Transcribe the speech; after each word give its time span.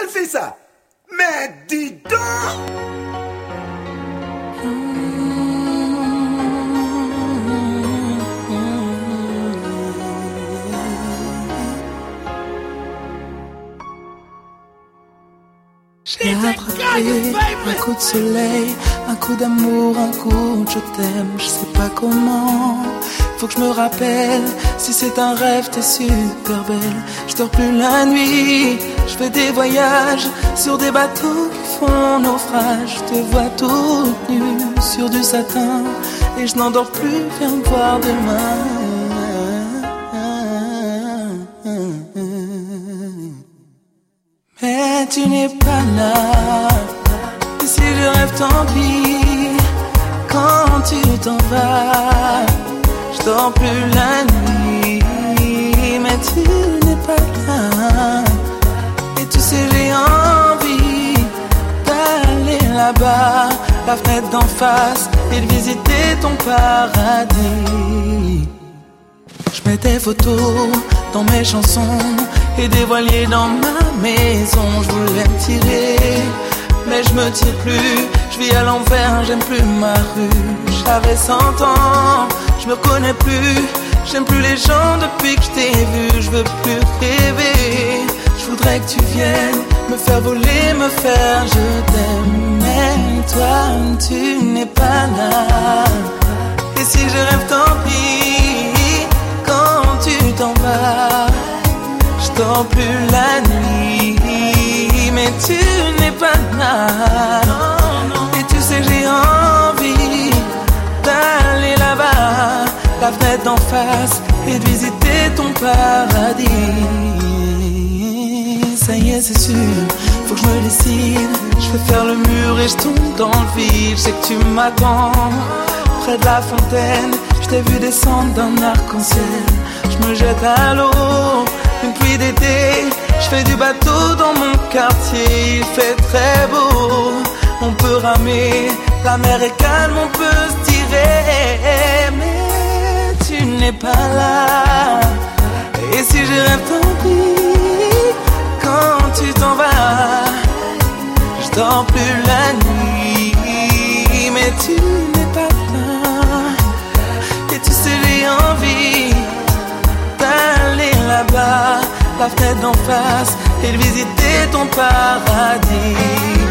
qu'elle 0.00 0.08
fait 0.08 0.26
ça. 0.26 0.56
Mais 1.16 1.64
dis 1.68 1.90
donc. 1.90 2.10
J'ai 16.04 16.34
attrapé 16.34 16.82
un 17.66 17.72
coup 17.74 17.94
de 17.94 18.00
soleil, 18.00 18.74
un 19.08 19.14
coup 19.14 19.34
d'amour, 19.36 19.96
un 19.96 20.10
coup 20.10 20.64
de 20.64 20.70
je 20.70 20.78
t'aime, 20.96 21.32
je 21.38 21.44
sais 21.44 21.66
pas 21.72 21.88
comment. 21.94 22.82
Faut 23.40 23.46
que 23.46 23.54
je 23.54 23.60
me 23.60 23.70
rappelle, 23.70 24.44
si 24.76 24.92
c'est 24.92 25.18
un 25.18 25.34
rêve, 25.34 25.70
t'es 25.70 25.80
super 25.80 26.62
belle. 26.68 26.78
Je 27.26 27.36
dors 27.36 27.48
plus 27.48 27.72
la 27.74 28.04
nuit, 28.04 28.78
je 29.06 29.16
fais 29.16 29.30
des 29.30 29.50
voyages 29.50 30.28
sur 30.54 30.76
des 30.76 30.90
bateaux 30.90 31.48
qui 31.48 31.78
font 31.78 32.18
naufrage. 32.18 32.98
Je 32.98 33.14
te 33.14 33.20
vois 33.30 33.48
toute 33.56 34.28
nue 34.28 34.82
sur 34.82 35.08
du 35.08 35.22
satin 35.22 35.84
et 36.38 36.46
je 36.46 36.54
n'endors 36.54 36.90
plus, 36.90 37.22
viens 37.38 37.56
me 37.56 37.64
voir 37.64 37.98
demain. 38.00 38.89
Plus 53.54 53.82
la 53.94 54.24
nuit. 54.32 55.02
Mais 56.02 56.18
tu 56.28 56.40
n'es 56.86 56.98
pas 57.06 57.22
là. 57.46 58.24
Et 59.20 59.26
tu 59.26 59.38
sais, 59.38 59.64
j'ai 59.72 59.90
envie 59.94 61.22
d'aller 61.86 62.64
là-bas, 62.74 63.48
la 63.86 63.94
fenêtre 63.96 64.30
d'en 64.30 64.48
face, 64.62 65.04
et 65.32 65.40
de 65.40 65.46
visiter 65.52 66.04
ton 66.22 66.34
paradis. 66.44 68.48
Je 69.52 69.60
mets 69.68 69.98
photos 69.98 70.68
dans 71.12 71.24
mes 71.24 71.44
chansons 71.44 71.98
et 72.58 72.68
des 72.68 72.84
voiliers 72.84 73.26
dans 73.26 73.48
ma 73.48 73.80
maison. 74.02 74.82
Je 74.82 74.90
voulais 74.90 75.28
me 75.28 75.38
tirer, 75.38 75.96
mais 76.90 77.02
je 77.04 77.12
me 77.14 77.30
tire 77.30 77.56
plus. 77.64 77.98
Je 78.32 78.38
vis 78.40 78.54
à 78.56 78.64
l'envers, 78.64 79.24
j'aime 79.24 79.44
plus 79.50 79.62
ma 79.62 79.94
rue. 80.14 80.40
J'avais 80.84 81.16
100 81.16 81.32
ans, 81.72 82.28
je 82.60 82.66
me 82.66 82.76
connais 82.76 83.14
plus. 83.14 83.56
J'aime 84.04 84.24
plus 84.24 84.42
les 84.42 84.56
gens 84.56 84.92
depuis 85.04 85.36
que 85.36 85.42
je 85.42 85.50
t'ai 85.56 85.72
vu. 85.92 86.06
Je 86.24 86.30
veux 86.30 86.44
plus 86.62 86.80
rêver. 87.00 88.06
Je 88.38 88.44
voudrais 88.50 88.78
que 88.80 88.88
tu 88.94 89.00
viennes 89.14 89.62
me 89.90 89.96
faire 89.96 90.20
voler, 90.20 90.64
me 90.82 90.88
faire 90.88 91.42
je 91.54 91.64
t'aime. 91.92 92.58
Mais 92.64 93.22
toi, 93.32 93.56
tu 94.06 94.44
n'es 94.44 94.66
pas 94.66 95.02
là. 95.18 95.84
Et 96.78 96.84
si 96.84 96.98
je 97.12 97.20
rêve, 97.28 97.44
tant 97.48 97.72
pis. 97.84 99.06
Quand 99.46 99.86
tu 100.04 100.16
t'en 100.32 100.54
vas, 100.64 101.26
je 102.22 102.30
dors 102.38 102.66
plus 102.66 102.98
la 103.12 103.40
nuit. 103.48 103.79
Tu 105.46 105.52
n'es 106.00 106.12
pas 106.12 106.38
là. 106.58 107.40
Et 108.38 108.44
tu 108.44 108.60
sais, 108.60 108.82
j'ai 108.82 109.06
envie 109.06 110.30
d'aller 111.04 111.76
là-bas, 111.76 112.64
la 113.00 113.12
fenêtre 113.12 113.44
d'en 113.44 113.56
face, 113.56 114.22
et 114.46 114.58
de 114.58 114.64
visiter 114.66 115.30
ton 115.36 115.52
paradis. 115.52 116.46
Ça 118.76 118.96
y 118.96 119.10
est, 119.10 119.20
c'est 119.20 119.38
sûr, 119.38 119.54
faut 120.26 120.34
que 120.34 120.40
je 120.40 120.46
me 120.46 120.60
décide. 120.62 121.30
Je 121.58 121.70
vais 121.72 121.84
faire 121.92 122.04
le 122.04 122.16
mur 122.16 122.60
et 122.60 122.68
je 122.68 122.76
tombe 122.76 123.14
dans 123.16 123.30
le 123.30 123.60
vide. 123.60 123.96
Je 123.96 124.02
sais 124.02 124.12
que 124.12 124.26
tu 124.26 124.34
m'attends 124.46 125.12
près 126.00 126.18
de 126.18 126.24
la 126.24 126.40
fontaine. 126.40 127.12
Je 127.42 127.48
t'ai 127.48 127.62
vu 127.62 127.78
descendre 127.78 128.32
d'un 128.34 128.62
arc-en-ciel. 128.62 129.44
Je 129.84 130.06
me 130.06 130.14
jette 130.14 130.42
à 130.42 130.74
l'eau, 130.74 131.44
une 131.84 131.92
pluie 131.94 132.18
d'été. 132.18 132.86
Fais 133.30 133.44
du 133.44 133.54
bateau 133.54 134.14
dans 134.18 134.34
mon 134.34 134.54
quartier. 134.70 135.58
Il 135.58 135.64
fait 135.76 135.94
très 136.08 136.48
beau, 136.50 137.12
on 137.62 137.72
peut 137.74 137.98
ramer. 137.98 138.72
La 139.04 139.16
mer 139.18 139.40
est 139.40 139.56
calme, 139.56 139.96
on 140.04 140.08
peut 140.18 140.44
se 140.52 140.70
tirer. 140.70 142.10
Mais 142.18 143.14
tu 143.26 143.44
n'es 143.44 143.72
pas 143.72 144.04
là. 144.18 145.00
Et 145.92 146.02
si 146.02 146.18
je 146.26 146.38
rêve, 146.46 146.62
tant 146.68 146.88
pis. 147.02 148.14
Quand 148.64 148.98
tu 149.18 149.32
t'en 149.34 149.54
vas, 149.54 150.26
je 151.42 151.50
dors 151.56 151.86
plus 151.86 152.16
la 152.30 152.44
nuit. 152.64 153.36
Mais 154.34 154.52
tu 154.64 154.74
n'es 155.14 155.28
pas 155.32 155.52
là. 155.74 155.90
Et 157.54 157.58
tu 157.60 157.70
sais, 157.70 157.96
j'ai 158.02 158.28
envie 158.28 159.14
d'aller 160.18 160.94
là-bas, 161.08 161.80
la 162.20 162.28
fenêtre 162.28 162.60
d'en 162.60 162.74
face, 162.74 163.34
et 163.64 163.72
de 163.72 163.78
visiter 163.78 164.46
ton 164.52 164.66
paradis. 164.66 166.49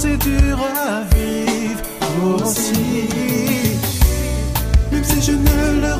c'est 0.00 0.16
dur 0.16 0.58
à 0.58 1.02
vivre 1.14 2.42
aussi. 2.42 3.06
Même 4.90 5.04
si 5.04 5.20
je 5.20 5.32
ne 5.32 5.80
le 5.82 5.99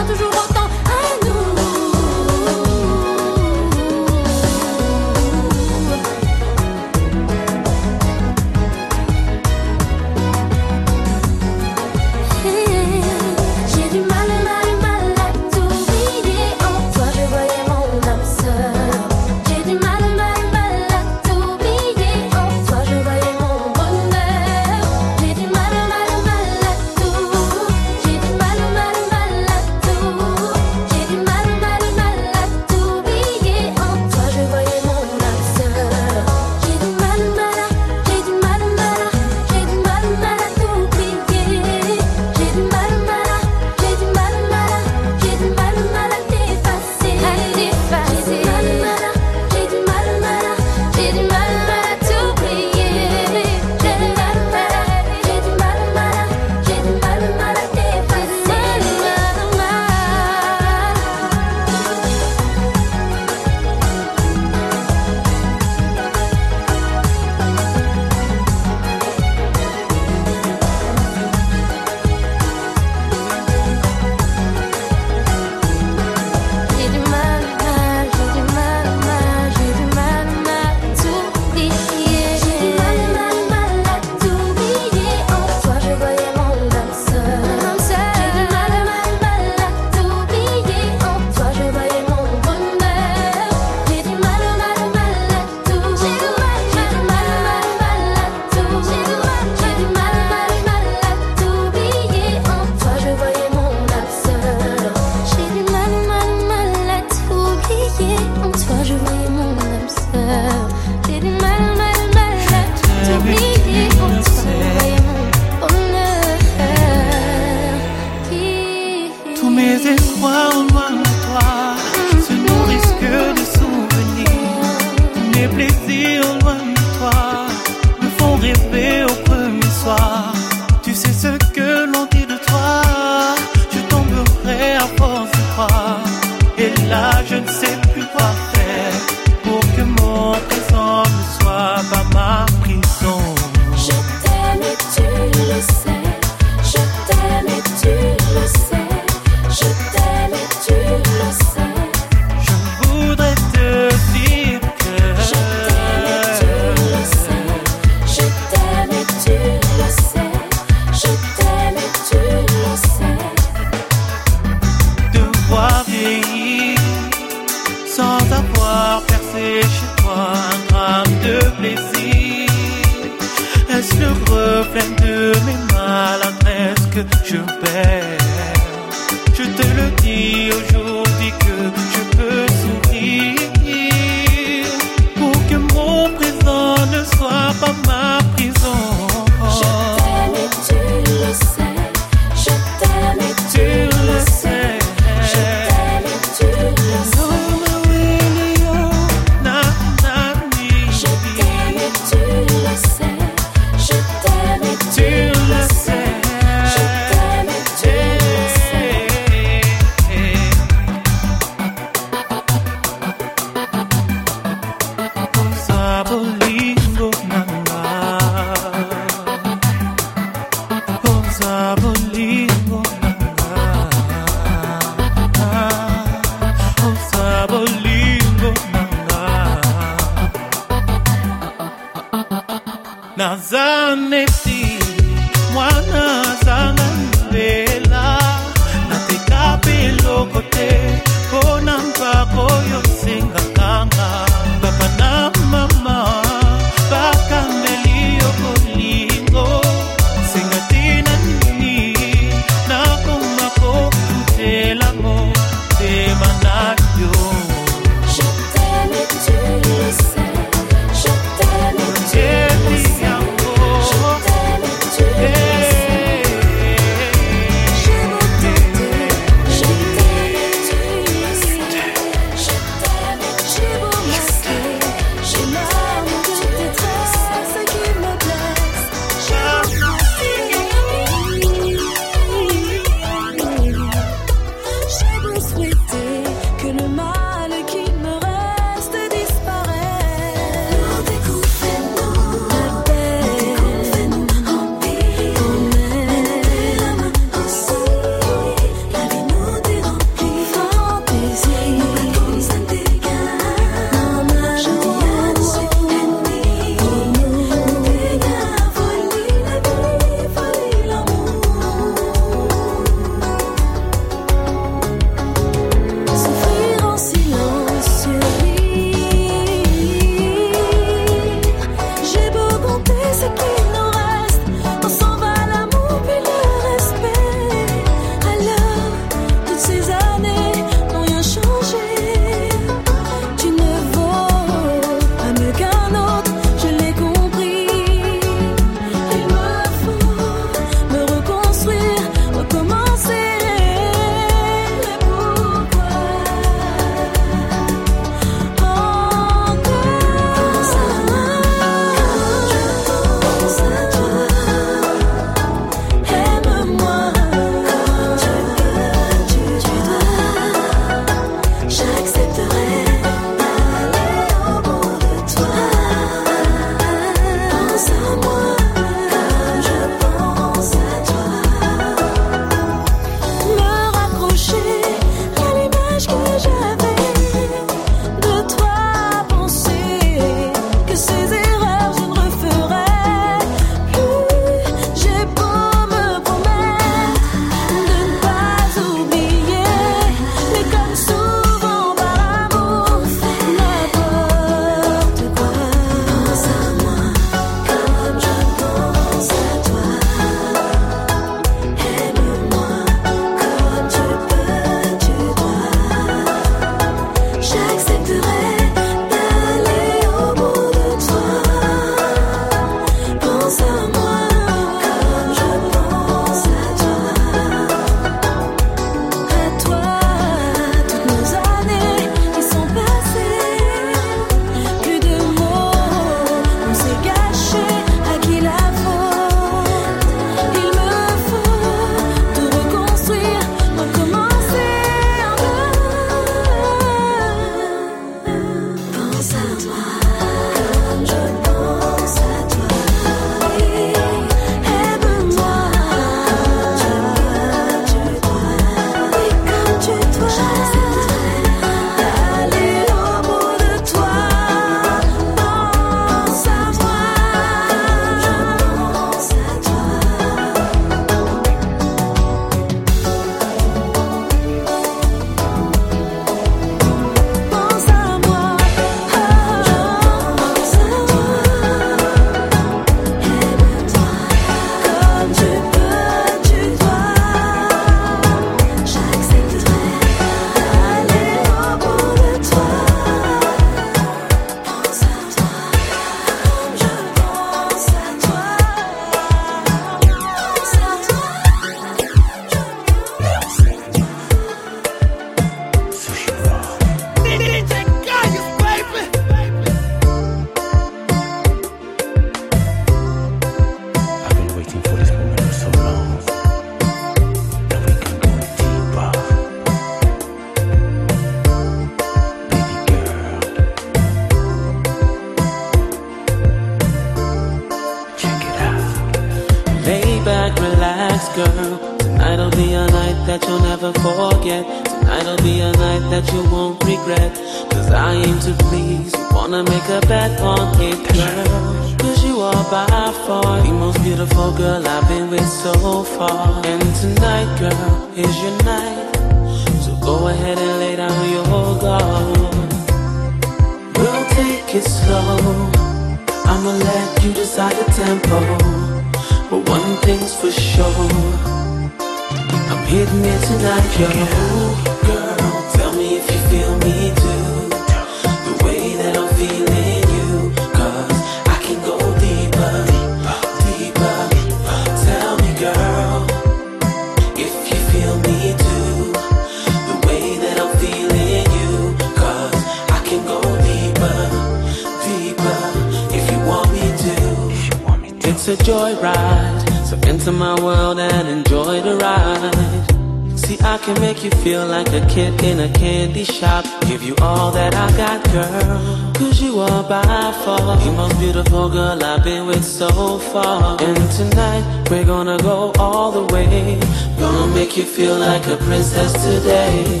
enjoy 581.50 581.80
the 581.80 581.96
ride. 581.96 583.36
See, 583.36 583.58
I 583.60 583.76
can 583.78 584.00
make 584.00 584.22
you 584.22 584.30
feel 584.42 584.64
like 584.66 584.86
a 584.92 585.04
kid 585.06 585.42
in 585.42 585.58
a 585.58 585.68
candy 585.72 586.22
shop. 586.22 586.64
Give 586.86 587.02
you 587.02 587.16
all 587.20 587.50
that 587.50 587.74
I 587.74 587.90
got, 587.96 588.22
girl. 588.32 589.12
Cause 589.14 589.42
you 589.42 589.58
are 589.58 589.82
by 589.82 590.32
far 590.44 590.76
the 590.76 590.92
most 590.92 591.18
beautiful 591.18 591.68
girl 591.68 592.02
I've 592.04 592.22
been 592.22 592.46
with 592.46 592.64
so 592.64 593.18
far. 593.18 593.82
And 593.82 594.10
tonight, 594.12 594.88
we're 594.90 595.04
gonna 595.04 595.38
go 595.38 595.72
all 595.78 596.12
the 596.12 596.32
way. 596.32 596.78
Gonna 597.18 597.52
make 597.52 597.76
you 597.76 597.84
feel 597.84 598.16
like 598.16 598.46
a 598.46 598.56
princess 598.56 599.12
today. 599.12 600.00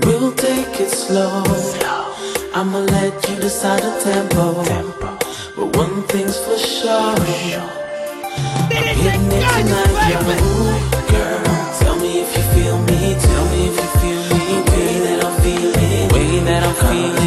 We'll 0.00 0.32
take 0.32 0.80
it 0.80 0.90
slow. 0.90 1.44
I'ma 2.52 2.78
let 2.78 3.28
you 3.28 3.36
decide 3.36 3.82
the 3.82 3.92
tempo. 4.02 4.64
But 5.54 5.76
one 5.76 6.02
thing's 6.08 6.36
for 6.36 6.58
sure. 6.58 7.81
Girl 11.10 11.42
Tell 11.80 11.96
me 11.96 12.20
if 12.20 12.36
you 12.36 12.42
feel 12.52 12.78
me, 12.78 13.16
tell 13.18 13.44
me 13.46 13.68
if 13.68 13.76
you 13.76 13.88
feel 14.00 14.22
me 14.36 14.42
The 14.68 14.82
that 15.04 15.24
I'm 15.24 15.42
feeling, 15.42 16.08
the 16.08 16.14
way 16.14 16.40
that 16.40 16.62
I'm 16.62 16.74
feeling. 16.74 17.21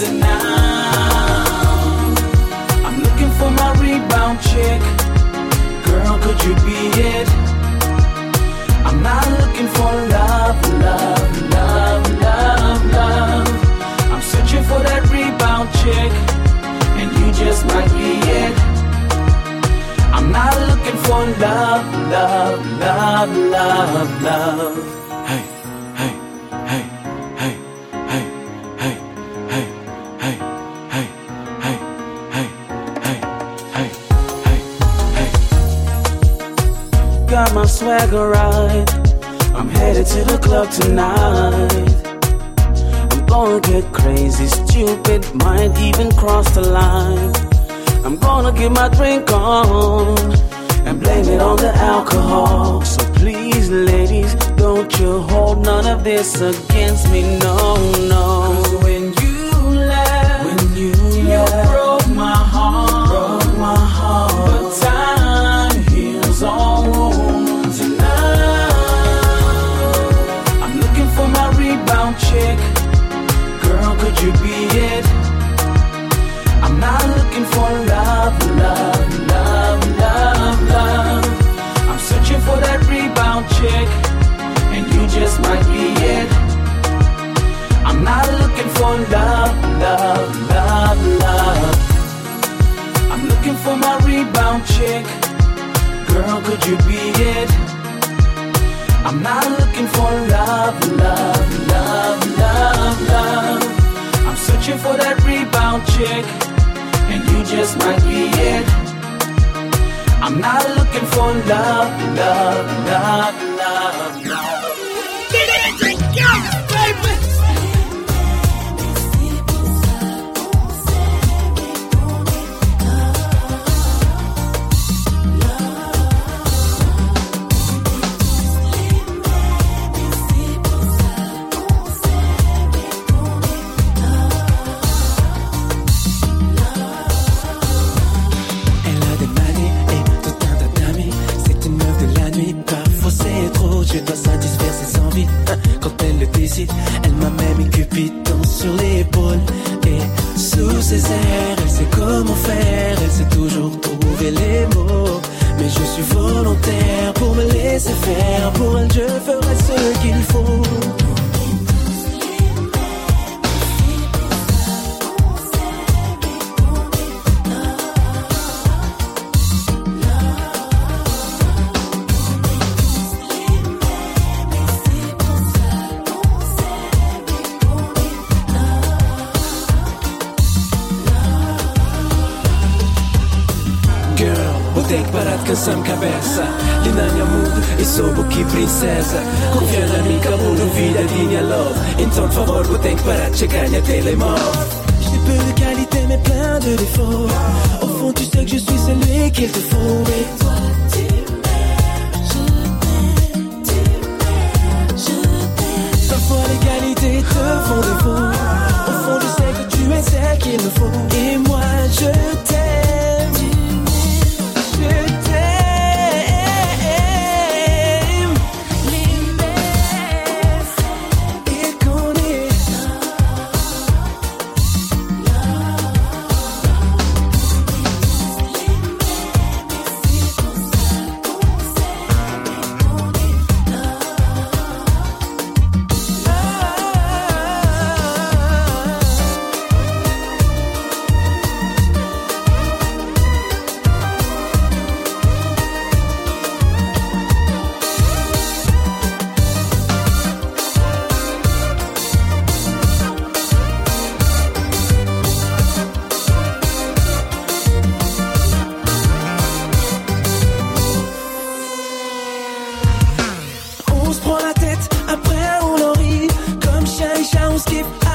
losing 0.00 0.20
now. 0.20 2.14
I'm 2.84 3.00
looking 3.02 3.30
for 3.38 3.50
my 3.50 3.72
rebound 3.80 4.40
chick. 4.40 4.80
Girl, 5.84 6.18
could 6.18 6.42
you 6.44 6.54
be 6.66 6.80
it? 7.12 7.28
I'm 8.86 9.02
not 9.02 9.26
looking 9.40 9.68
for 9.68 9.92
love, 10.16 10.58
love, 10.80 11.50
love, 11.50 12.20
love, 12.20 12.86
love. 12.92 13.48
I'm 14.12 14.22
searching 14.22 14.64
for 14.64 14.80
that 14.88 15.02
rebound 15.10 15.68
chick, 15.80 16.12
and 17.00 17.08
you 17.18 17.32
just 17.32 17.66
might 17.66 17.90
be 18.00 18.12
it. 18.42 18.54
I'm 20.14 20.32
not 20.32 20.54
looking 20.68 20.98
for 21.04 21.20
love, 21.40 21.86
love, 22.10 22.80
love, 22.80 23.36
love, 23.36 24.22
love. 24.22 24.99
swagger 37.80 38.28
right. 38.28 38.86
I'm 39.58 39.70
headed 39.70 40.06
to 40.14 40.20
the 40.30 40.38
club 40.38 40.68
tonight. 40.70 41.88
I'm 43.10 43.24
gonna 43.24 43.60
get 43.60 43.84
crazy, 43.90 44.46
stupid, 44.46 45.22
might 45.34 45.72
even 45.88 46.12
cross 46.12 46.48
the 46.54 46.60
line. 46.60 47.32
I'm 48.04 48.16
gonna 48.18 48.52
get 48.52 48.70
my 48.72 48.88
drink 48.90 49.32
on 49.32 50.18
and 50.86 51.00
blame 51.00 51.26
it 51.34 51.40
on 51.40 51.56
the 51.56 51.72
alcohol. 51.74 52.82
So 52.82 53.02
please, 53.14 53.70
ladies, 53.70 54.34
don't 54.64 54.90
you 54.98 55.22
hold 55.32 55.64
none 55.64 55.86
of 55.86 56.04
this 56.04 56.38
against 56.38 57.10
me, 57.10 57.22
no, 57.38 57.76
no. 58.14 58.26
Cause 58.62 58.74
when 58.84 59.04
you 59.22 59.40
laugh, 59.88 60.44
when 60.46 60.76
you 60.76 60.92
laugh. 61.28 61.79
on 88.90 89.10
love, 89.10 89.56
love, 89.84 90.50
love, 90.50 91.00
love. 91.24 91.76
I'm 93.12 93.22
looking 93.28 93.56
for 93.64 93.76
my 93.76 93.94
rebound 94.08 94.62
chick. 94.74 95.04
Girl, 96.08 96.40
could 96.46 96.62
you 96.68 96.76
be 96.90 97.02
it? 97.34 97.50
I'm 99.06 99.22
not 99.22 99.46
looking 99.58 99.88
for 99.96 100.10
love, 100.36 100.76
love, 101.04 101.48
love, 101.72 102.20
love, 102.42 102.96
love. 103.12 103.62
I'm 104.28 104.38
searching 104.46 104.78
for 104.84 104.94
that 105.02 105.16
rebound 105.28 105.82
chick, 105.94 106.24
and 107.12 107.20
you 107.30 107.38
just 107.54 107.78
might 107.78 108.02
be 108.10 108.22
it. 108.52 108.66
I'm 110.24 110.40
not 110.40 110.62
looking 110.76 111.06
for 111.14 111.28
love, 111.52 111.92
love, 112.16 112.66
love. 112.88 113.49
skip 267.60 268.09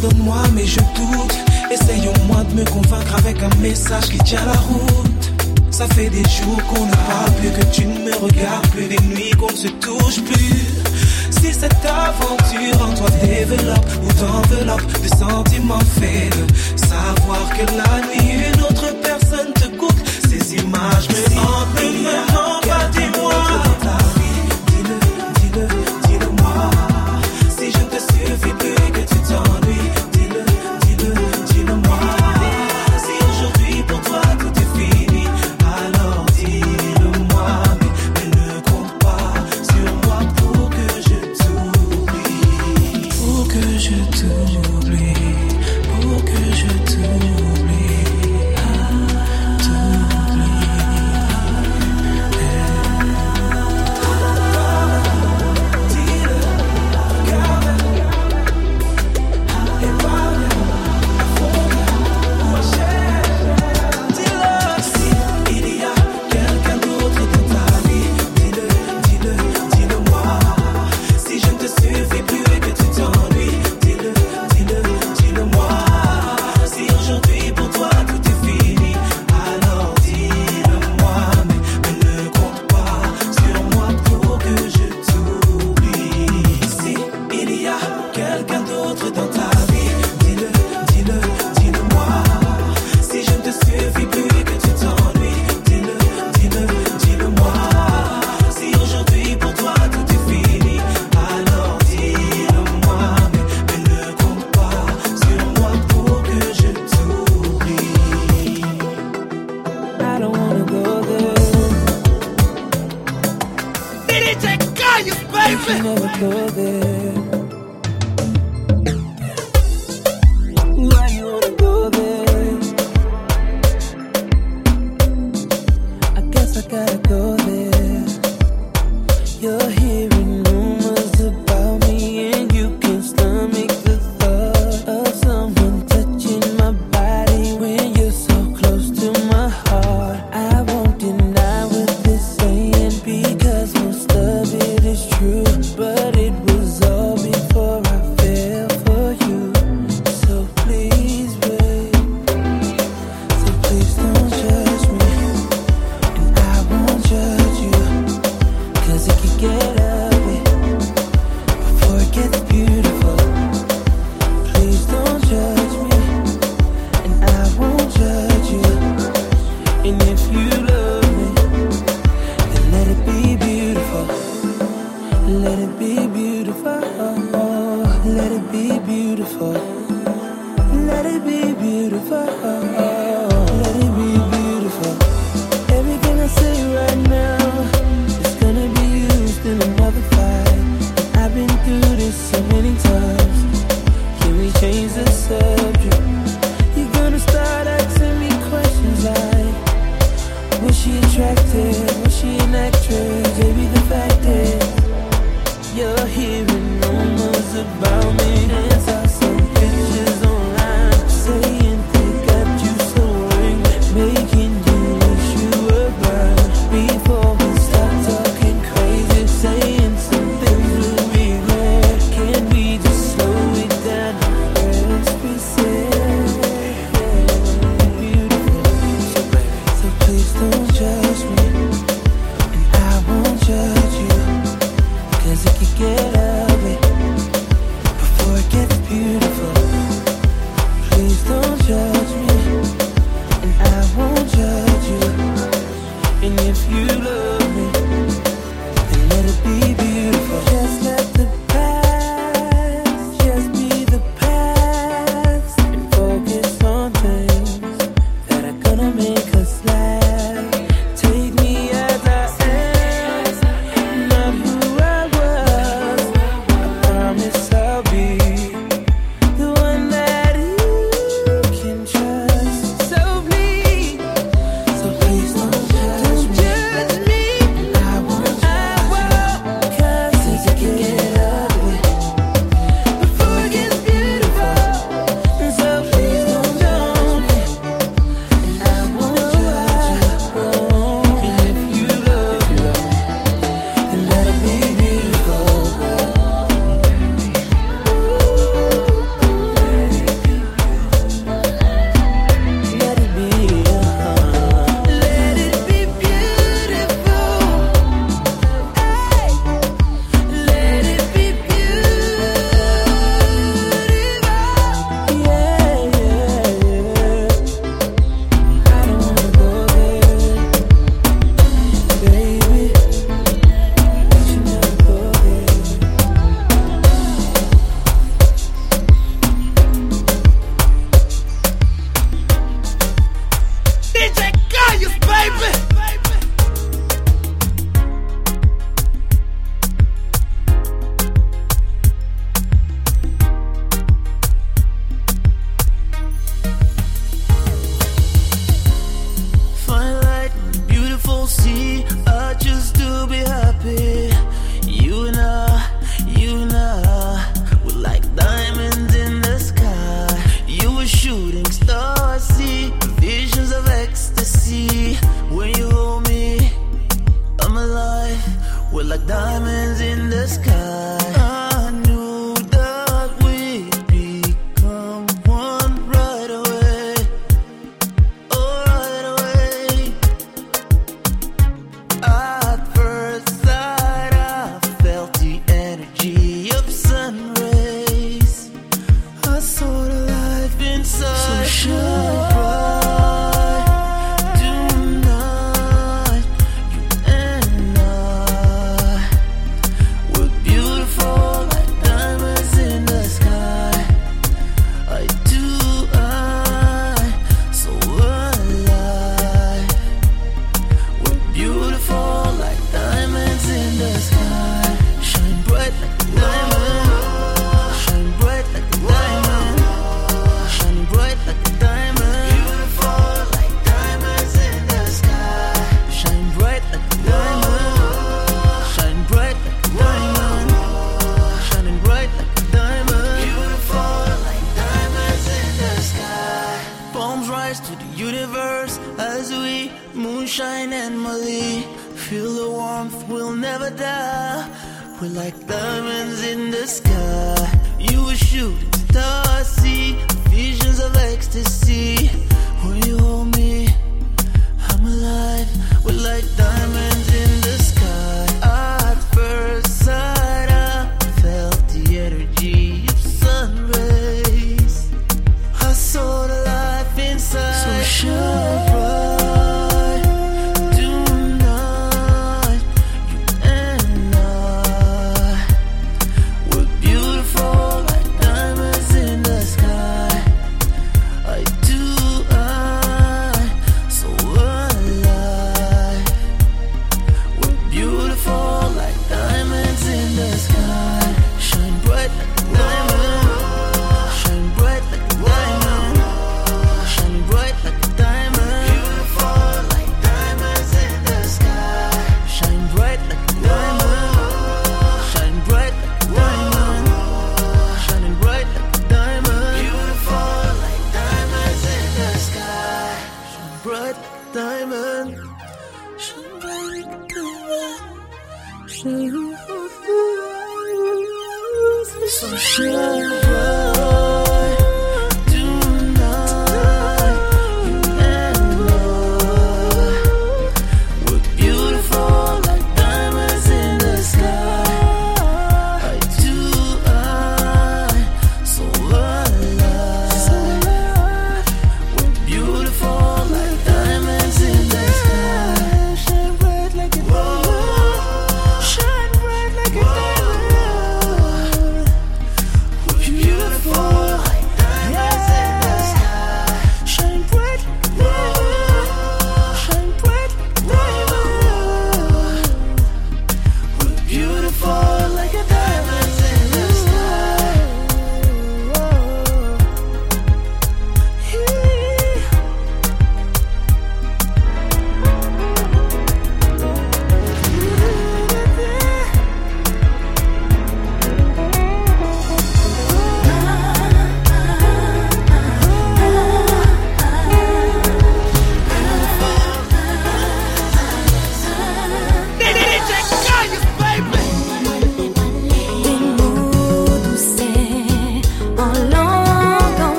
pardonne-moi, 0.00 0.42
mais 0.54 0.66
je 0.66 0.78
doute. 0.78 1.36
Moins 2.26 2.44
de 2.44 2.54
me 2.54 2.64
convaincre 2.64 3.14
avec 3.16 3.42
un 3.42 3.54
message 3.60 4.08
qui 4.08 4.18
tient 4.18 4.44
la 4.44 4.52
route. 4.52 5.32
Ça 5.70 5.86
fait 5.88 6.08
des 6.08 6.22
jours 6.22 6.62
qu'on 6.68 6.86
ne 6.86 6.90
parle 6.90 7.32
plus, 7.38 7.50
que 7.50 7.64
tu 7.72 7.86
ne 7.86 7.98
me 8.04 8.14
regardes 8.14 8.66
plus, 8.68 8.86
des 8.86 9.00
nuits 9.08 9.30
qu'on 9.30 9.50
ne 9.50 9.56
se 9.56 9.68
touche 9.68 10.22
plus. 10.22 10.66
Si 11.30 11.52
cette 11.52 11.84
aventure 11.84 12.82
en 12.82 12.94
toi 12.94 13.08
développe 13.22 13.86
ou 14.02 14.12
t'enveloppe 14.12 15.02
de 15.02 15.08
sentiments 15.08 15.86
faits, 16.00 16.34
savoir 16.76 17.50
que 17.50 17.66
la 17.76 18.00
nuit 18.08 18.44
une 18.54 18.62
autre 18.62 18.94
personne 19.02 19.52
te 19.54 19.76
goûte, 19.76 20.02
ces 20.28 20.54
images 20.56 21.08
me 21.08 21.38
hantent, 21.38 22.29